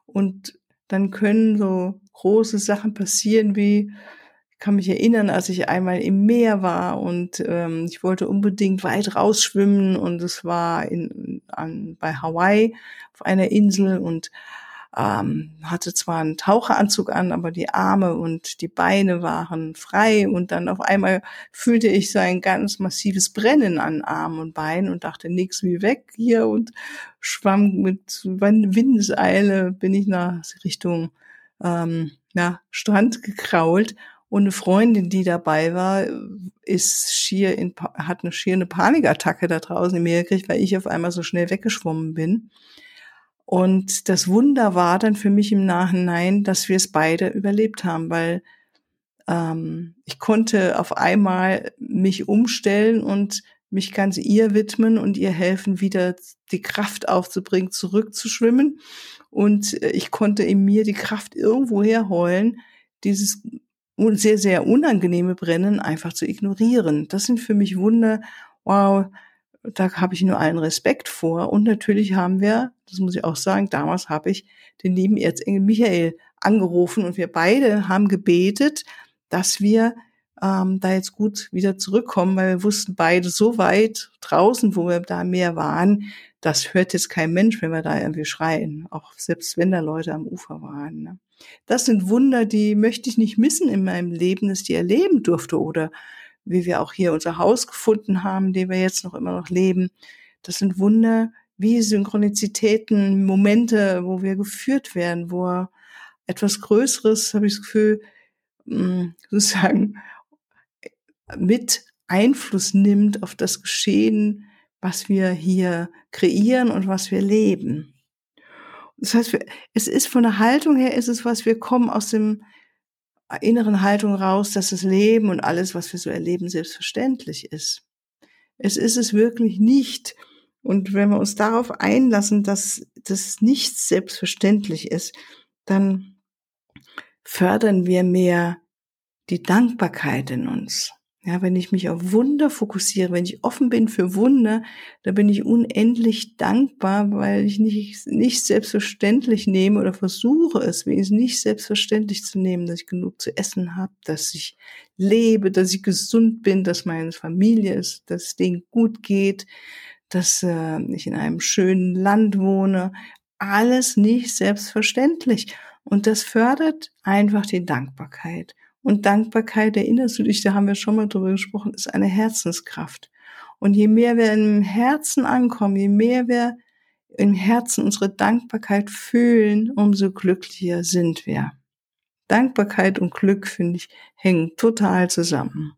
Und 0.06 0.60
dann 0.88 1.12
können 1.12 1.58
so 1.58 2.00
große 2.14 2.60
Sachen 2.60 2.94
passieren 2.94 3.56
wie, 3.56 3.92
ich 4.52 4.60
kann 4.60 4.76
mich 4.76 4.90
erinnern, 4.90 5.30
als 5.30 5.50
ich 5.50 5.70
einmal 5.70 6.02
im 6.02 6.26
Meer 6.26 6.62
war 6.62 7.00
und 7.00 7.44
ähm, 7.46 7.86
ich 7.86 8.04
wollte 8.04 8.28
unbedingt 8.28 8.84
weit 8.84 9.16
rausschwimmen 9.16 9.96
und 9.96 10.22
es 10.24 10.44
war 10.44 10.90
in, 10.92 11.42
an, 11.48 11.96
bei 12.00 12.14
Hawaii 12.14 12.76
auf 13.14 13.22
einer 13.24 13.52
Insel 13.52 14.00
und 14.00 14.32
ähm, 14.98 15.52
hatte 15.62 15.94
zwar 15.94 16.22
einen 16.22 16.38
Taucheranzug 16.38 17.12
an, 17.12 17.32
aber 17.32 17.52
die 17.52 17.70
Arme 17.70 18.16
und 18.16 18.62
die 18.62 18.68
Beine 18.68 19.22
waren 19.22 19.76
frei 19.76 20.28
und 20.28 20.52
dann 20.52 20.68
auf 20.68 20.82
einmal 20.82 21.22
fühlte 21.52 21.88
ich 21.88 22.12
so 22.12 22.18
ein 22.18 22.42
ganz 22.42 22.80
massives 22.80 23.30
Brennen 23.30 23.78
an 23.78 24.02
Armen 24.02 24.40
und 24.40 24.54
Beinen 24.56 24.92
und 24.92 25.04
dachte, 25.04 25.30
nix 25.30 25.62
wie 25.62 25.84
weg 25.84 26.06
hier 26.16 26.48
und 26.48 26.72
schwamm 27.20 27.78
mit 27.82 28.22
Windeseile, 28.24 29.72
bin 29.72 29.94
ich 29.94 30.08
nach 30.08 30.42
Richtung 30.64 31.12
ähm, 31.64 32.12
ja, 32.34 32.62
Strand 32.72 33.22
gekrault 33.22 33.96
und 34.30 34.44
eine 34.44 34.52
Freundin, 34.52 35.10
die 35.10 35.24
dabei 35.24 35.76
war, 35.76 36.06
ist 36.64 37.14
schier 37.14 37.58
in, 37.58 37.76
hat 37.94 38.24
eine 38.24 38.32
schier 38.32 38.54
eine 38.54 38.66
Panikattacke 38.66 39.48
da 39.48 39.60
draußen 39.60 39.96
im 39.98 40.04
Meer 40.04 40.24
gekriegt, 40.24 40.50
weil 40.50 40.62
ich 40.62 40.76
auf 40.76 40.88
einmal 40.88 41.12
so 41.12 41.22
schnell 41.22 41.50
weggeschwommen 41.52 42.16
bin. 42.16 42.50
Und 43.50 44.10
das 44.10 44.28
Wunder 44.28 44.76
war 44.76 45.00
dann 45.00 45.16
für 45.16 45.30
mich 45.30 45.54
im 45.54 45.66
Nachhinein, 45.66 46.44
dass 46.44 46.68
wir 46.68 46.76
es 46.76 46.92
beide 46.92 47.30
überlebt 47.30 47.86
haben, 47.86 48.10
weil 48.10 48.44
ähm, 49.26 49.96
ich 50.04 50.20
konnte 50.20 50.78
auf 50.78 50.98
einmal 50.98 51.72
mich 51.80 52.28
umstellen 52.28 53.02
und 53.02 53.44
mich 53.70 53.94
ganz 53.94 54.18
ihr 54.18 54.54
widmen 54.54 54.98
und 54.98 55.16
ihr 55.16 55.32
helfen, 55.32 55.80
wieder 55.80 56.18
die 56.52 56.62
Kraft 56.62 57.08
aufzubringen, 57.08 57.72
zurückzuschwimmen. 57.72 58.82
Und 59.30 59.82
äh, 59.82 59.92
ich 59.92 60.12
konnte 60.12 60.44
in 60.44 60.66
mir 60.66 60.84
die 60.84 60.92
Kraft 60.92 61.34
irgendwo 61.34 61.82
herholen, 61.82 62.60
dieses 63.06 63.44
sehr, 63.96 64.38
sehr 64.38 64.68
unangenehme 64.68 65.36
Brennen 65.36 65.80
einfach 65.80 66.12
zu 66.12 66.28
ignorieren. 66.28 67.08
Das 67.08 67.24
sind 67.24 67.40
für 67.40 67.54
mich 67.54 67.78
Wunder, 67.78 68.20
wow, 68.66 69.06
da 69.74 69.92
habe 69.94 70.14
ich 70.14 70.22
nur 70.24 70.40
allen 70.40 70.58
Respekt 70.58 71.10
vor. 71.10 71.52
Und 71.52 71.64
natürlich 71.64 72.14
haben 72.14 72.40
wir, 72.40 72.72
das 72.90 73.00
muss 73.00 73.16
ich 73.16 73.24
auch 73.24 73.36
sagen, 73.36 73.70
damals 73.70 74.10
habe 74.10 74.30
ich 74.30 74.46
den 74.84 74.96
lieben 74.96 75.18
Erzengel 75.18 75.62
Michael 75.62 76.18
angerufen 76.40 77.04
und 77.04 77.18
wir 77.18 77.32
beide 77.32 77.88
haben 77.88 78.08
gebetet, 78.08 78.84
dass 79.30 79.60
wir 79.60 79.96
ähm, 80.42 80.80
da 80.80 80.94
jetzt 80.94 81.14
gut 81.14 81.50
wieder 81.52 81.78
zurückkommen, 81.78 82.36
weil 82.36 82.58
wir 82.58 82.64
wussten 82.64 82.96
beide 82.96 83.30
so 83.30 83.58
weit 83.58 84.12
draußen, 84.22 84.76
wo 84.76 84.88
wir 84.88 85.00
da 85.00 85.24
mehr 85.24 85.56
waren, 85.56 86.12
das 86.42 86.74
hört 86.74 86.94
jetzt 86.94 87.10
kein 87.10 87.34
Mensch, 87.34 87.62
wenn 87.62 87.72
wir 87.72 87.82
da 87.82 88.00
irgendwie 88.00 88.26
schreien, 88.26 88.88
auch 88.92 89.14
selbst 89.18 89.58
wenn 89.58 89.72
da 89.72 89.80
Leute 89.80 90.14
am 90.14 90.28
Ufer 90.28 90.62
waren. 90.62 91.04
Ne? 91.04 91.20
Das 91.66 91.86
sind 91.86 92.10
Wunder, 92.10 92.46
die 92.46 92.76
möchte 92.76 93.10
ich 93.10 93.18
nicht 93.18 93.38
missen 93.38 93.70
in 93.70 93.84
meinem 93.84 94.12
Leben, 94.12 94.48
dass 94.50 94.64
die 94.64 94.74
erleben 94.74 95.24
durfte 95.24 95.60
oder 95.60 95.92
wie 96.50 96.66
wir 96.66 96.82
auch 96.82 96.94
hier 96.94 97.14
unser 97.14 97.38
Haus 97.38 97.68
gefunden 97.68 98.24
haben, 98.24 98.54
die 98.54 98.70
wir 98.70 98.80
jetzt 98.80 99.04
noch 99.04 99.14
immer 99.14 99.32
noch 99.32 99.50
leben. 99.50 99.92
Das 100.44 100.60
sind 100.60 100.80
Wunder 100.80 101.32
wie 101.58 101.82
Synchronizitäten, 101.82 103.26
Momente, 103.26 104.04
wo 104.04 104.22
wir 104.22 104.36
geführt 104.36 104.96
werden, 104.96 105.32
wo 105.32 105.68
etwas 106.28 106.62
Größeres, 106.62 107.34
habe 107.34 107.48
ich 107.48 107.56
das 107.56 107.64
Gefühl, 107.64 108.02
mm, 108.66 109.08
sozusagen 109.30 109.96
mit 111.38 111.84
Einfluss 112.08 112.74
nimmt 112.74 113.24
auf 113.24 113.36
das 113.36 113.62
Geschehen, 113.62 114.46
was 114.80 115.10
wir 115.10 115.32
hier 115.32 115.90
kreieren 116.12 116.72
und 116.72 116.88
was 116.88 117.12
wir 117.12 117.22
leben. 117.22 117.94
Das 118.98 119.14
heißt, 119.14 119.38
es 119.74 119.88
ist 119.88 120.08
von 120.08 120.24
der 120.24 120.40
Haltung 120.40 120.78
her, 120.78 120.94
ist 120.94 121.08
es 121.08 121.26
was, 121.26 121.46
wir 121.46 121.60
kommen 121.60 121.90
aus 121.90 122.10
dem 122.10 122.44
inneren 123.42 123.82
Haltung 123.82 124.16
raus, 124.16 124.52
dass 124.52 124.70
das 124.70 124.84
Leben 124.84 125.30
und 125.30 125.40
alles, 125.42 125.76
was 125.76 125.92
wir 125.92 126.00
so 126.00 126.10
erleben, 126.10 126.50
selbstverständlich 126.50 127.52
ist. 127.52 127.84
Es 128.58 128.78
ist 128.78 128.98
es 128.98 129.14
wirklich 129.14 129.60
nicht. 129.60 130.16
Und 130.62 130.94
wenn 130.94 131.10
wir 131.10 131.20
uns 131.20 131.36
darauf 131.36 131.72
einlassen, 131.72 132.44
dass 132.44 132.86
das 132.96 133.42
nichts 133.42 133.88
selbstverständlich 133.88 134.92
ist, 134.92 135.16
dann 135.66 136.22
fördern 137.24 137.86
wir 137.86 138.04
mehr 138.04 138.58
die 139.30 139.44
Dankbarkeit 139.44 140.32
in 140.32 140.48
uns. 140.48 140.92
Ja, 141.28 141.42
wenn 141.42 141.58
ich 141.58 141.74
mich 141.74 141.90
auf 141.90 142.14
Wunder 142.14 142.50
fokussiere, 142.50 143.12
wenn 143.12 143.26
ich 143.26 143.44
offen 143.44 143.68
bin 143.68 143.90
für 143.90 144.16
Wunder, 144.16 144.64
da 145.04 145.12
bin 145.12 145.28
ich 145.28 145.44
unendlich 145.44 146.38
dankbar, 146.38 147.12
weil 147.12 147.44
ich 147.44 147.60
nicht, 147.60 148.08
nicht 148.08 148.46
selbstverständlich 148.46 149.46
nehme 149.46 149.82
oder 149.82 149.94
versuche 149.94 150.60
es 150.60 150.86
wenigstens 150.86 151.18
nicht 151.20 151.42
selbstverständlich 151.42 152.24
zu 152.24 152.40
nehmen, 152.40 152.66
dass 152.66 152.80
ich 152.80 152.88
genug 152.88 153.22
zu 153.22 153.36
essen 153.36 153.76
habe, 153.76 153.92
dass 154.06 154.34
ich 154.36 154.56
lebe, 154.96 155.52
dass 155.52 155.74
ich 155.74 155.84
gesund 155.84 156.44
bin, 156.44 156.64
dass 156.64 156.86
meine 156.86 157.12
Familie 157.12 157.74
ist, 157.74 158.10
dass 158.10 158.24
es 158.28 158.36
denen 158.38 158.64
gut 158.72 159.04
geht, 159.04 159.48
dass 160.08 160.44
äh, 160.44 160.82
ich 160.94 161.08
in 161.08 161.14
einem 161.14 161.42
schönen 161.42 161.94
Land 161.94 162.38
wohne. 162.38 162.94
Alles 163.38 163.98
nicht 163.98 164.34
selbstverständlich. 164.34 165.54
Und 165.84 166.08
das 166.08 166.24
fördert 166.24 166.94
einfach 167.04 167.46
die 167.46 167.66
Dankbarkeit. 167.66 168.56
Und 168.88 169.06
Dankbarkeit, 169.06 169.76
erinnerst 169.76 170.18
du 170.18 170.24
dich, 170.24 170.42
da 170.44 170.54
haben 170.54 170.66
wir 170.66 170.74
schon 170.74 170.96
mal 170.96 171.10
drüber 171.10 171.32
gesprochen, 171.32 171.74
ist 171.74 171.94
eine 171.94 172.06
Herzenskraft. 172.06 173.12
Und 173.60 173.74
je 173.74 173.90
mehr 173.90 174.16
wir 174.16 174.32
im 174.32 174.62
Herzen 174.62 175.26
ankommen, 175.26 175.76
je 175.76 175.90
mehr 175.90 176.30
wir 176.30 176.56
im 177.18 177.34
Herzen 177.34 177.84
unsere 177.84 178.08
Dankbarkeit 178.08 178.90
fühlen, 178.90 179.72
umso 179.72 180.14
glücklicher 180.14 180.86
sind 180.86 181.26
wir. 181.26 181.52
Dankbarkeit 182.30 182.98
und 182.98 183.14
Glück, 183.14 183.50
finde 183.50 183.76
ich, 183.76 183.90
hängen 184.16 184.52
total 184.56 185.10
zusammen. 185.10 185.74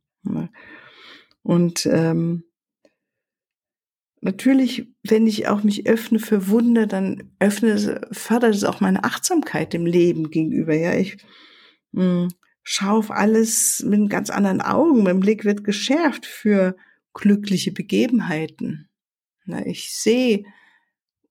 Und 1.42 1.88
ähm, 1.88 2.44
natürlich, 4.22 4.88
wenn 5.02 5.26
ich 5.26 5.48
auch 5.48 5.64
mich 5.64 5.88
öffne 5.88 6.20
für 6.20 6.48
Wunder, 6.50 6.86
dann 6.86 7.32
öffne, 7.40 8.08
fördert 8.12 8.54
es 8.54 8.64
auch 8.64 8.82
meine 8.82 9.04
Achtsamkeit 9.04 9.74
dem 9.74 9.88
Leben 9.88 10.30
gegenüber. 10.30 10.76
Ja, 10.76 10.94
ich 10.94 11.18
mh, 11.94 12.28
schaue 12.72 13.00
auf 13.00 13.10
alles 13.10 13.84
mit 13.84 14.12
ganz 14.12 14.30
anderen 14.30 14.62
Augen. 14.62 15.02
Mein 15.02 15.20
Blick 15.20 15.44
wird 15.44 15.64
geschärft 15.64 16.28
für 16.28 16.76
glückliche 17.16 17.72
Begebenheiten. 17.72 18.88
Na, 19.46 19.66
ich 19.66 19.92
sehe 19.92 20.44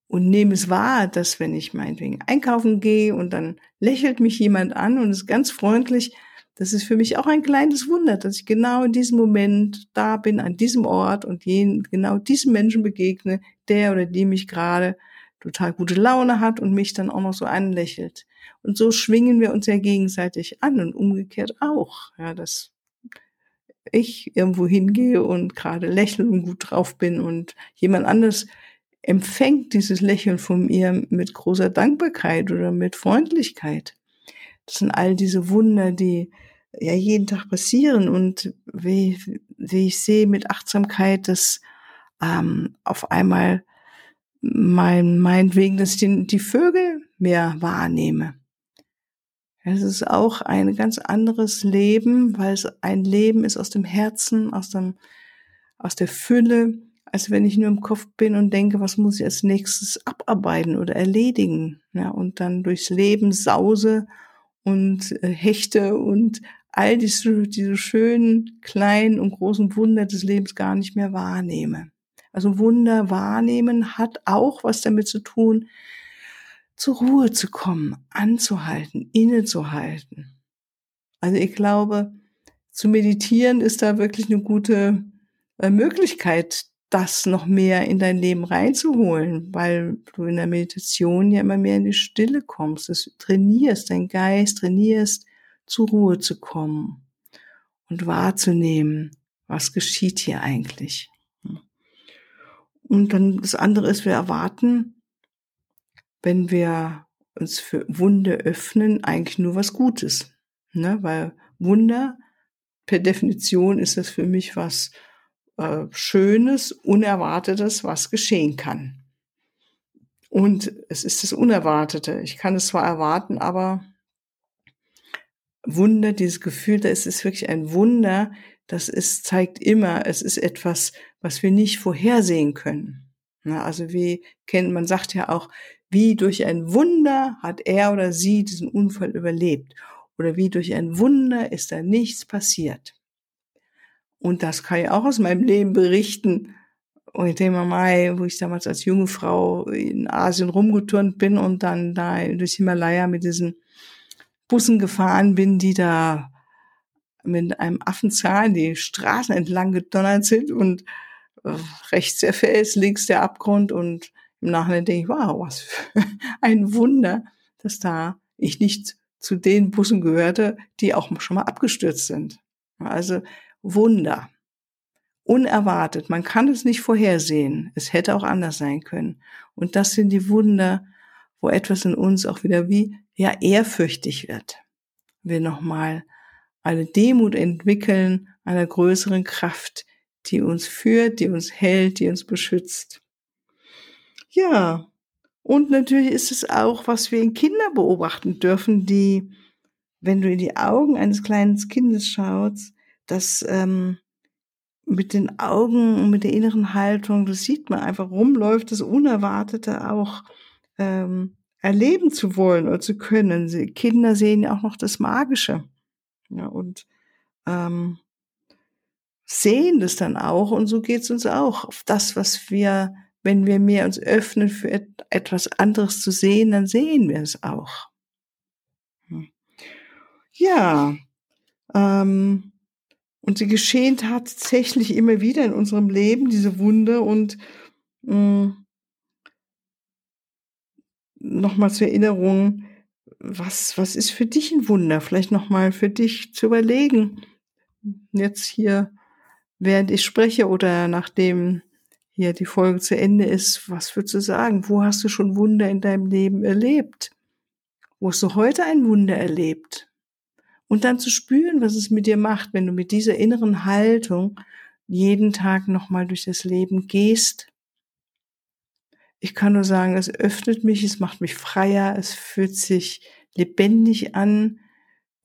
und 0.09 0.29
nehme 0.29 0.55
es 0.55 0.69
wahr, 0.69 1.07
dass 1.07 1.39
wenn 1.39 1.55
ich 1.55 1.75
meinetwegen 1.75 2.19
einkaufen 2.27 2.81
gehe 2.81 3.15
und 3.15 3.33
dann 3.33 3.61
lächelt 3.79 4.19
mich 4.19 4.41
jemand 4.41 4.75
an 4.75 4.99
und 4.99 5.13
ist 5.13 5.27
ganz 5.27 5.53
freundlich, 5.53 6.13
das 6.57 6.73
ist 6.73 6.83
für 6.83 6.97
mich 6.97 7.19
auch 7.19 7.27
ein 7.27 7.43
kleines 7.43 7.89
Wunder, 7.89 8.17
dass 8.17 8.35
ich 8.35 8.45
genau 8.45 8.83
in 8.83 8.91
diesem 8.91 9.17
Moment 9.17 9.87
da 9.93 10.17
bin, 10.17 10.41
an 10.41 10.57
diesem 10.57 10.87
Ort 10.87 11.25
und 11.25 11.45
jeden, 11.45 11.85
genau 11.85 12.19
diesem 12.19 12.53
Menschen 12.53 12.83
begegne, 12.83 13.41
der 13.69 13.93
oder 13.93 14.07
die 14.07 14.25
mich 14.25 14.49
gerade 14.49 14.97
total 15.41 15.73
gute 15.73 15.95
Laune 15.95 16.41
hat 16.41 16.61
und 16.61 16.73
mich 16.73 16.93
dann 16.93 17.11
auch 17.11 17.21
noch 17.21 17.35
so 17.35 17.45
anlächelt. 17.45 18.27
Und 18.63 18.77
so 18.77 18.91
schwingen 18.91 19.41
wir 19.41 19.53
uns 19.53 19.67
ja 19.67 19.79
gegenseitig 19.79 20.63
an 20.63 20.81
und 20.81 20.95
umgekehrt 20.95 21.57
auch. 21.61 22.13
Ja, 22.19 22.35
dass 22.35 22.73
ich 23.93 24.37
irgendwo 24.37 24.67
hingehe 24.67 25.23
und 25.23 25.57
gerade 25.57 25.89
lächle 25.89 26.27
und 26.27 26.43
gut 26.43 26.71
drauf 26.71 26.99
bin 26.99 27.21
und 27.21 27.55
jemand 27.75 28.07
anders 28.07 28.47
empfängt 29.03 29.73
dieses 29.73 30.01
Lächeln 30.01 30.39
von 30.39 30.67
mir 30.67 31.07
mit 31.09 31.33
großer 31.33 31.71
Dankbarkeit 31.71 32.51
oder 32.51 32.73
mit 32.73 32.97
Freundlichkeit. 32.97 33.95
Das 34.67 34.77
sind 34.77 34.91
all 34.91 35.15
diese 35.15 35.49
Wunder, 35.49 35.93
die 35.93 36.31
ja 36.79 36.93
jeden 36.93 37.27
Tag 37.27 37.49
passieren 37.49 38.09
und 38.09 38.53
wie, 38.73 39.19
wie 39.57 39.87
ich 39.87 40.01
sehe 40.01 40.27
mit 40.27 40.51
Achtsamkeit, 40.51 41.29
dass 41.29 41.61
ähm, 42.23 42.77
auf 42.85 43.11
einmal 43.11 43.65
mein, 44.41 45.19
meinetwegen, 45.19 45.77
dass 45.77 45.95
ich 45.95 46.01
den, 46.01 46.27
die 46.27 46.39
Vögel 46.39 47.03
mehr 47.19 47.57
wahrnehme. 47.59 48.35
Es 49.65 49.83
ist 49.83 50.07
auch 50.07 50.41
ein 50.41 50.75
ganz 50.77 50.99
anderes 50.99 51.63
Leben, 51.63 52.39
weil 52.39 52.55
es 52.55 52.67
ein 52.81 53.05
Leben 53.05 53.45
ist 53.45 53.57
aus 53.57 53.71
dem 53.71 53.85
Herzen, 53.85 54.53
aus 54.53 54.71
dem, 54.71 54.95
aus 55.77 55.95
der 55.95 56.09
Fülle, 56.09 56.75
als 57.05 57.31
wenn 57.31 57.45
ich 57.45 57.59
nur 57.59 57.69
im 57.69 57.81
Kopf 57.81 58.07
bin 58.17 58.35
und 58.35 58.53
denke, 58.53 58.81
was 58.81 58.97
muss 58.97 59.19
ich 59.19 59.25
als 59.25 59.43
nächstes 59.43 60.07
abarbeiten 60.07 60.77
oder 60.77 60.97
erledigen, 60.97 61.81
ja, 61.93 62.09
und 62.09 62.41
dann 62.41 62.63
durchs 62.63 62.91
Leben 62.91 63.33
sause 63.33 64.07
und 64.63 65.13
äh, 65.23 65.29
Hechte 65.29 65.97
und 65.97 66.41
all 66.71 66.97
diese, 66.97 67.49
diese 67.49 67.77
schönen 67.77 68.61
kleinen 68.63 69.21
und 69.21 69.33
großen 69.33 69.75
Wunder 69.77 70.07
des 70.07 70.23
Lebens 70.23 70.55
gar 70.55 70.75
nicht 70.75 70.97
mehr 70.97 71.13
wahrnehme. 71.13 71.91
Also 72.33 72.59
Wunder 72.59 73.11
wahrnehmen 73.11 73.99
hat 73.99 74.21
auch 74.25 74.65
was 74.65 74.81
damit 74.81 75.09
zu 75.09 75.21
tun, 75.21 75.69
zur 76.77 76.97
Ruhe 76.97 77.33
zu 77.33 77.51
kommen, 77.51 77.97
anzuhalten, 78.11 79.11
innezuhalten. 79.13 80.37
Also 81.21 81.37
ich 81.37 81.55
glaube, 81.55 82.13
zu 82.71 82.89
meditieren 82.89 83.61
ist 83.61 83.83
da 83.83 83.99
wirklich 83.99 84.27
eine 84.27 84.41
gute 84.41 85.05
äh, 85.59 85.71
Möglichkeit, 85.71 86.67
das 86.91 87.27
noch 87.27 87.45
mehr 87.45 87.87
in 87.87 87.99
dein 87.99 88.19
Leben 88.19 88.45
reinzuholen, 88.45 89.53
weil 89.53 89.99
du 90.15 90.25
in 90.25 90.37
der 90.37 90.47
Meditation 90.47 91.31
ja 91.31 91.41
immer 91.41 91.59
mehr 91.59 91.77
in 91.77 91.85
die 91.85 91.93
Stille 91.93 92.41
kommst, 92.41 92.89
du 92.89 92.95
trainierst, 93.19 93.91
dein 93.91 94.09
Geist 94.09 94.59
trainierst, 94.59 95.27
zur 95.67 95.89
Ruhe 95.89 96.19
zu 96.19 96.41
kommen 96.41 97.03
und 97.91 98.07
wahrzunehmen, 98.07 99.11
was 99.49 99.73
geschieht 99.73 100.19
hier 100.19 100.41
eigentlich. 100.41 101.11
Und 102.89 103.13
dann 103.13 103.39
das 103.39 103.55
andere 103.55 103.91
ist, 103.91 104.05
wir 104.05 104.13
erwarten, 104.13 105.03
wenn 106.23 106.51
wir 106.51 107.07
uns 107.35 107.61
für 107.61 107.85
Wunder 107.89 108.33
öffnen, 108.39 109.05
eigentlich 109.05 109.39
nur 109.39 109.55
was 109.55 109.73
Gutes. 109.73 110.33
Ne? 110.73 110.99
Weil 111.03 111.37
Wunder, 111.59 112.19
per 112.87 112.99
Definition 112.99 113.79
ist 113.79 113.97
das 113.97 114.09
für 114.09 114.27
mich 114.27 114.57
was 114.57 114.91
äh, 115.59 115.87
Schönes, 115.91 116.73
Unerwartetes, 116.73 117.85
was 117.85 118.11
geschehen 118.11 118.57
kann. 118.57 119.05
Und 120.31 120.73
es 120.89 121.05
ist 121.05 121.23
das 121.23 121.33
Unerwartete. 121.33 122.21
Ich 122.21 122.37
kann 122.37 122.55
es 122.55 122.69
zwar 122.69 122.85
erwarten, 122.85 123.39
aber 123.39 123.85
Wunder, 125.77 126.13
dieses 126.13 126.41
Gefühl, 126.41 126.81
da 126.81 126.89
ist 126.89 127.07
es 127.07 127.25
wirklich 127.25 127.49
ein 127.49 127.73
Wunder, 127.73 128.33
das 128.67 128.89
ist, 128.89 129.25
zeigt 129.25 129.63
immer, 129.63 130.07
es 130.07 130.23
ist 130.23 130.39
etwas, 130.39 130.93
was 131.21 131.43
wir 131.43 131.51
nicht 131.51 131.79
vorhersehen 131.79 132.55
können. 132.55 133.11
Also 133.45 133.93
wie 133.93 134.25
kennt, 134.47 134.73
man 134.73 134.87
sagt 134.87 135.15
ja 135.15 135.29
auch, 135.29 135.49
wie 135.91 136.17
durch 136.17 136.45
ein 136.45 136.73
Wunder 136.73 137.39
hat 137.43 137.61
er 137.65 137.93
oder 137.93 138.13
sie 138.13 138.45
diesen 138.45 138.69
Unfall 138.69 139.11
überlebt. 139.11 139.75
Oder 140.19 140.37
wie 140.37 140.51
durch 140.51 140.75
ein 140.75 140.99
Wunder 140.99 141.53
ist 141.53 141.73
da 141.73 141.83
nichts 141.83 142.27
passiert. 142.27 142.95
Und 144.19 144.43
das 144.43 144.63
kann 144.63 144.81
ich 144.81 144.91
auch 144.91 145.05
aus 145.05 145.19
meinem 145.19 145.45
Leben 145.45 145.73
berichten. 145.73 146.55
Und 147.13 147.37
Thema 147.37 147.65
Mai, 147.65 148.13
wo 148.17 148.25
ich 148.25 148.39
damals 148.39 148.67
als 148.67 148.85
junge 148.85 149.07
Frau 149.07 149.69
in 149.69 150.09
Asien 150.09 150.51
rumgeturnt 150.51 151.19
bin 151.19 151.39
und 151.39 151.63
dann 151.63 151.95
da 151.95 152.27
durch 152.29 152.55
Himalaya 152.55 153.07
mit 153.07 153.25
diesen 153.25 153.57
Bussen 154.49 154.79
gefahren 154.79 155.35
bin, 155.35 155.59
die 155.59 155.75
da 155.75 156.33
mit 157.23 157.61
einem 157.61 157.79
Affenzahn 157.85 158.55
die 158.55 158.75
Straßen 158.75 159.35
entlang 159.35 159.73
gedonnert 159.73 160.25
sind 160.25 160.51
und 160.51 160.83
äh, 161.45 161.55
rechts 161.93 162.21
der 162.21 162.33
Fels, 162.33 162.75
links 162.75 163.07
der 163.07 163.23
Abgrund 163.23 163.71
und 163.71 164.13
im 164.41 164.51
Nachhinein 164.51 164.85
denke 164.85 165.03
ich, 165.03 165.09
wow, 165.09 165.39
was 165.41 165.61
für 165.61 165.83
ein 166.41 166.73
Wunder, 166.73 167.25
dass 167.59 167.79
da 167.79 168.19
ich 168.37 168.61
nicht 168.61 168.97
zu 169.19 169.37
den 169.37 169.71
Bussen 169.71 170.01
gehörte, 170.01 170.57
die 170.81 170.95
auch 170.95 171.11
schon 171.21 171.35
mal 171.35 171.43
abgestürzt 171.43 172.07
sind. 172.07 172.39
Also 172.79 173.23
Wunder. 173.63 174.31
Unerwartet. 175.25 176.09
Man 176.09 176.23
kann 176.23 176.49
es 176.49 176.65
nicht 176.65 176.81
vorhersehen. 176.81 177.73
Es 177.75 177.93
hätte 177.93 178.15
auch 178.15 178.23
anders 178.23 178.59
sein 178.59 178.81
können. 178.81 179.21
Und 179.55 179.77
das 179.77 179.93
sind 179.93 180.11
die 180.11 180.29
Wunder, 180.29 180.87
wo 181.41 181.49
etwas 181.49 181.85
in 181.85 181.95
uns 181.95 182.27
auch 182.27 182.43
wieder 182.43 182.69
wie, 182.69 182.97
ja, 183.15 183.35
ehrfürchtig 183.41 184.29
wird. 184.29 184.57
Wir 185.23 185.41
nochmal 185.41 186.05
eine 186.63 186.87
Demut 186.87 187.35
entwickeln 187.35 188.29
einer 188.45 188.67
größeren 188.67 189.25
Kraft, 189.25 189.85
die 190.27 190.41
uns 190.41 190.67
führt, 190.67 191.21
die 191.21 191.29
uns 191.29 191.53
hält, 191.53 192.01
die 192.01 192.09
uns 192.09 192.25
beschützt. 192.25 193.03
Ja, 194.31 194.87
und 195.43 195.71
natürlich 195.71 196.11
ist 196.11 196.31
es 196.31 196.49
auch, 196.49 196.87
was 196.87 197.11
wir 197.11 197.23
in 197.23 197.35
Kindern 197.35 197.75
beobachten 197.75 198.39
dürfen, 198.39 198.85
die, 198.85 199.31
wenn 200.01 200.21
du 200.21 200.31
in 200.31 200.39
die 200.39 200.57
Augen 200.57 200.97
eines 200.97 201.23
kleinen 201.23 201.57
Kindes 201.69 202.07
schaust, 202.07 202.75
das 203.07 203.45
ähm, 203.49 203.99
mit 204.85 205.13
den 205.13 205.39
Augen 205.39 205.97
und 205.97 206.11
mit 206.11 206.25
der 206.25 206.33
inneren 206.33 206.75
Haltung, 206.75 207.27
das 207.27 207.43
sieht 207.43 207.71
man 207.71 207.81
einfach 207.81 208.11
rumläuft, 208.11 208.73
das 208.73 208.81
Unerwartete 208.81 209.91
auch 209.91 210.23
ähm, 210.79 211.37
erleben 211.61 212.11
zu 212.11 212.37
wollen 212.37 212.69
oder 212.69 212.81
zu 212.81 212.97
können. 212.97 213.49
Sie, 213.49 213.67
Kinder 213.67 214.15
sehen 214.15 214.43
ja 214.43 214.57
auch 214.57 214.63
noch 214.63 214.77
das 214.77 214.99
Magische. 214.99 215.65
Ja, 216.31 216.47
und 216.47 216.87
ähm, 217.47 217.99
sehen 219.25 219.81
das 219.81 219.97
dann 219.97 220.17
auch 220.17 220.51
und 220.51 220.67
so 220.67 220.81
geht's 220.81 221.11
uns 221.11 221.27
auch. 221.27 221.65
Auf 221.65 221.83
das, 221.85 222.17
was 222.17 222.51
wir, 222.51 222.95
wenn 223.23 223.47
wir 223.47 223.59
mehr 223.59 223.85
uns 223.85 223.99
öffnen 223.99 224.49
für 224.49 224.71
et 224.71 224.89
etwas 225.11 225.47
anderes 225.59 226.03
zu 226.03 226.11
sehen, 226.11 226.51
dann 226.51 226.67
sehen 226.67 227.09
wir 227.09 227.23
es 227.23 227.43
auch. 227.43 227.89
Hm. 229.07 229.29
Ja, 230.33 230.97
ähm, 231.75 232.53
und 233.21 233.39
sie 233.39 233.47
geschehen 233.47 233.97
tatsächlich 233.97 234.95
immer 234.95 235.21
wieder 235.21 235.45
in 235.45 235.53
unserem 235.53 235.91
Leben, 235.91 236.31
diese 236.31 236.59
Wunder. 236.59 237.03
Und 237.03 237.37
äh, 238.07 238.49
nochmal 241.21 241.71
zur 241.71 241.89
Erinnerung, 241.89 242.65
was, 243.19 243.77
was 243.77 243.97
ist 243.97 244.11
für 244.11 244.27
dich 244.27 244.53
ein 244.53 244.69
Wunder? 244.69 245.01
Vielleicht 245.01 245.33
nochmal 245.33 245.73
für 245.73 245.89
dich 245.89 246.35
zu 246.35 246.47
überlegen. 246.47 247.23
Jetzt 248.13 248.45
hier, 248.45 248.93
während 249.59 249.91
ich 249.91 250.05
spreche 250.05 250.49
oder 250.49 250.89
nachdem 250.89 251.63
hier 252.11 252.33
die 252.33 252.47
Folge 252.47 252.81
zu 252.81 252.97
Ende 252.97 253.25
ist, 253.25 253.71
was 253.71 253.95
würdest 253.95 254.15
du 254.15 254.21
sagen? 254.21 254.69
Wo 254.69 254.83
hast 254.83 255.03
du 255.05 255.09
schon 255.09 255.37
Wunder 255.37 255.69
in 255.69 255.81
deinem 255.81 256.07
Leben 256.07 256.45
erlebt? 256.45 257.11
Wo 258.01 258.09
hast 258.09 258.23
du 258.23 258.35
heute 258.35 258.65
ein 258.65 258.87
Wunder 258.87 259.17
erlebt? 259.17 259.89
Und 260.69 260.85
dann 260.85 260.99
zu 260.99 261.11
spüren, 261.11 261.61
was 261.61 261.75
es 261.75 261.91
mit 261.91 262.07
dir 262.07 262.17
macht, 262.17 262.53
wenn 262.53 262.67
du 262.67 262.73
mit 262.73 262.93
dieser 262.93 263.17
inneren 263.17 263.65
Haltung 263.65 264.39
jeden 264.87 265.33
Tag 265.33 265.69
nochmal 265.69 266.07
durch 266.07 266.25
das 266.25 266.45
Leben 266.45 266.87
gehst. 266.87 267.49
Ich 269.21 269.35
kann 269.35 269.55
nur 269.55 269.65
sagen, 269.65 269.97
es 269.97 270.13
öffnet 270.13 270.65
mich, 270.65 270.85
es 270.85 271.01
macht 271.01 271.21
mich 271.21 271.35
freier, 271.35 271.97
es 271.99 272.15
fühlt 272.15 272.55
sich 272.55 273.03
lebendig 273.35 274.15
an, 274.15 274.61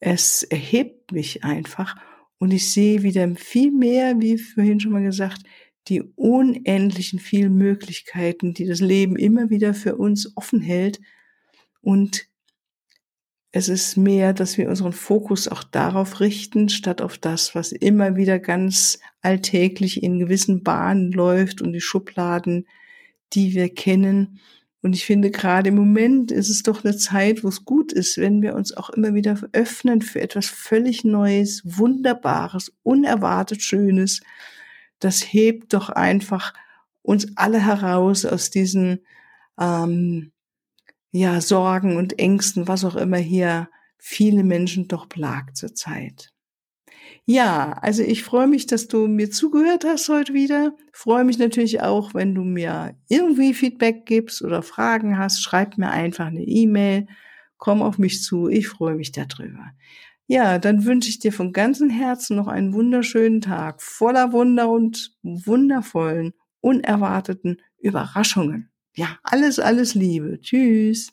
es 0.00 0.42
erhebt 0.42 1.12
mich 1.12 1.44
einfach. 1.44 1.96
Und 2.38 2.52
ich 2.52 2.70
sehe 2.72 3.02
wieder 3.02 3.34
viel 3.36 3.70
mehr, 3.70 4.20
wie 4.20 4.38
vorhin 4.38 4.80
schon 4.80 4.92
mal 4.92 5.02
gesagt, 5.02 5.42
die 5.88 6.02
unendlichen 6.02 7.18
vielen 7.18 7.56
Möglichkeiten, 7.56 8.54
die 8.54 8.66
das 8.66 8.80
Leben 8.80 9.16
immer 9.16 9.50
wieder 9.50 9.74
für 9.74 9.96
uns 9.96 10.36
offen 10.36 10.60
hält. 10.60 11.00
Und 11.80 12.26
es 13.52 13.68
ist 13.68 13.96
mehr, 13.96 14.32
dass 14.32 14.58
wir 14.58 14.68
unseren 14.68 14.92
Fokus 14.92 15.46
auch 15.46 15.62
darauf 15.62 16.20
richten, 16.20 16.68
statt 16.68 17.00
auf 17.00 17.18
das, 17.18 17.54
was 17.54 17.70
immer 17.70 18.16
wieder 18.16 18.38
ganz 18.38 18.98
alltäglich 19.20 20.02
in 20.02 20.18
gewissen 20.18 20.64
Bahnen 20.64 21.12
läuft 21.12 21.62
und 21.62 21.72
die 21.72 21.80
Schubladen, 21.80 22.66
die 23.34 23.54
wir 23.54 23.72
kennen. 23.72 24.40
Und 24.82 24.94
ich 24.94 25.06
finde, 25.06 25.30
gerade 25.30 25.70
im 25.70 25.76
Moment 25.76 26.30
ist 26.30 26.50
es 26.50 26.62
doch 26.62 26.84
eine 26.84 26.96
Zeit, 26.96 27.42
wo 27.42 27.48
es 27.48 27.64
gut 27.64 27.92
ist, 27.92 28.18
wenn 28.18 28.42
wir 28.42 28.54
uns 28.54 28.76
auch 28.76 28.90
immer 28.90 29.14
wieder 29.14 29.38
öffnen 29.52 30.02
für 30.02 30.20
etwas 30.20 30.46
völlig 30.46 31.04
Neues, 31.04 31.62
Wunderbares, 31.64 32.72
unerwartet 32.82 33.62
Schönes. 33.62 34.20
Das 34.98 35.20
hebt 35.22 35.72
doch 35.72 35.88
einfach 35.88 36.52
uns 37.02 37.36
alle 37.36 37.64
heraus 37.64 38.26
aus 38.26 38.50
diesen 38.50 39.00
ähm, 39.58 40.32
ja, 41.12 41.40
Sorgen 41.40 41.96
und 41.96 42.18
Ängsten, 42.18 42.68
was 42.68 42.84
auch 42.84 42.96
immer 42.96 43.18
hier 43.18 43.68
viele 43.98 44.44
Menschen 44.44 44.88
doch 44.88 45.08
plagt 45.08 45.56
zurzeit. 45.56 46.33
Ja, 47.24 47.72
also 47.80 48.02
ich 48.02 48.22
freue 48.22 48.46
mich, 48.46 48.66
dass 48.66 48.88
du 48.88 49.06
mir 49.06 49.30
zugehört 49.30 49.84
hast 49.84 50.08
heute 50.08 50.34
wieder. 50.34 50.74
Freue 50.92 51.24
mich 51.24 51.38
natürlich 51.38 51.80
auch, 51.80 52.14
wenn 52.14 52.34
du 52.34 52.42
mir 52.42 52.96
irgendwie 53.08 53.54
Feedback 53.54 54.06
gibst 54.06 54.42
oder 54.42 54.62
Fragen 54.62 55.18
hast. 55.18 55.42
Schreib 55.42 55.78
mir 55.78 55.90
einfach 55.90 56.26
eine 56.26 56.44
E-Mail. 56.44 57.06
Komm 57.56 57.82
auf 57.82 57.98
mich 57.98 58.22
zu. 58.22 58.48
Ich 58.48 58.68
freue 58.68 58.94
mich 58.94 59.12
darüber. 59.12 59.72
Ja, 60.26 60.58
dann 60.58 60.84
wünsche 60.84 61.10
ich 61.10 61.18
dir 61.18 61.32
von 61.32 61.52
ganzem 61.52 61.90
Herzen 61.90 62.36
noch 62.36 62.48
einen 62.48 62.72
wunderschönen 62.72 63.40
Tag 63.40 63.82
voller 63.82 64.32
Wunder 64.32 64.70
und 64.70 65.16
wundervollen, 65.22 66.32
unerwarteten 66.60 67.60
Überraschungen. 67.78 68.70
Ja, 68.96 69.18
alles, 69.22 69.58
alles 69.58 69.94
Liebe. 69.94 70.40
Tschüss. 70.40 71.12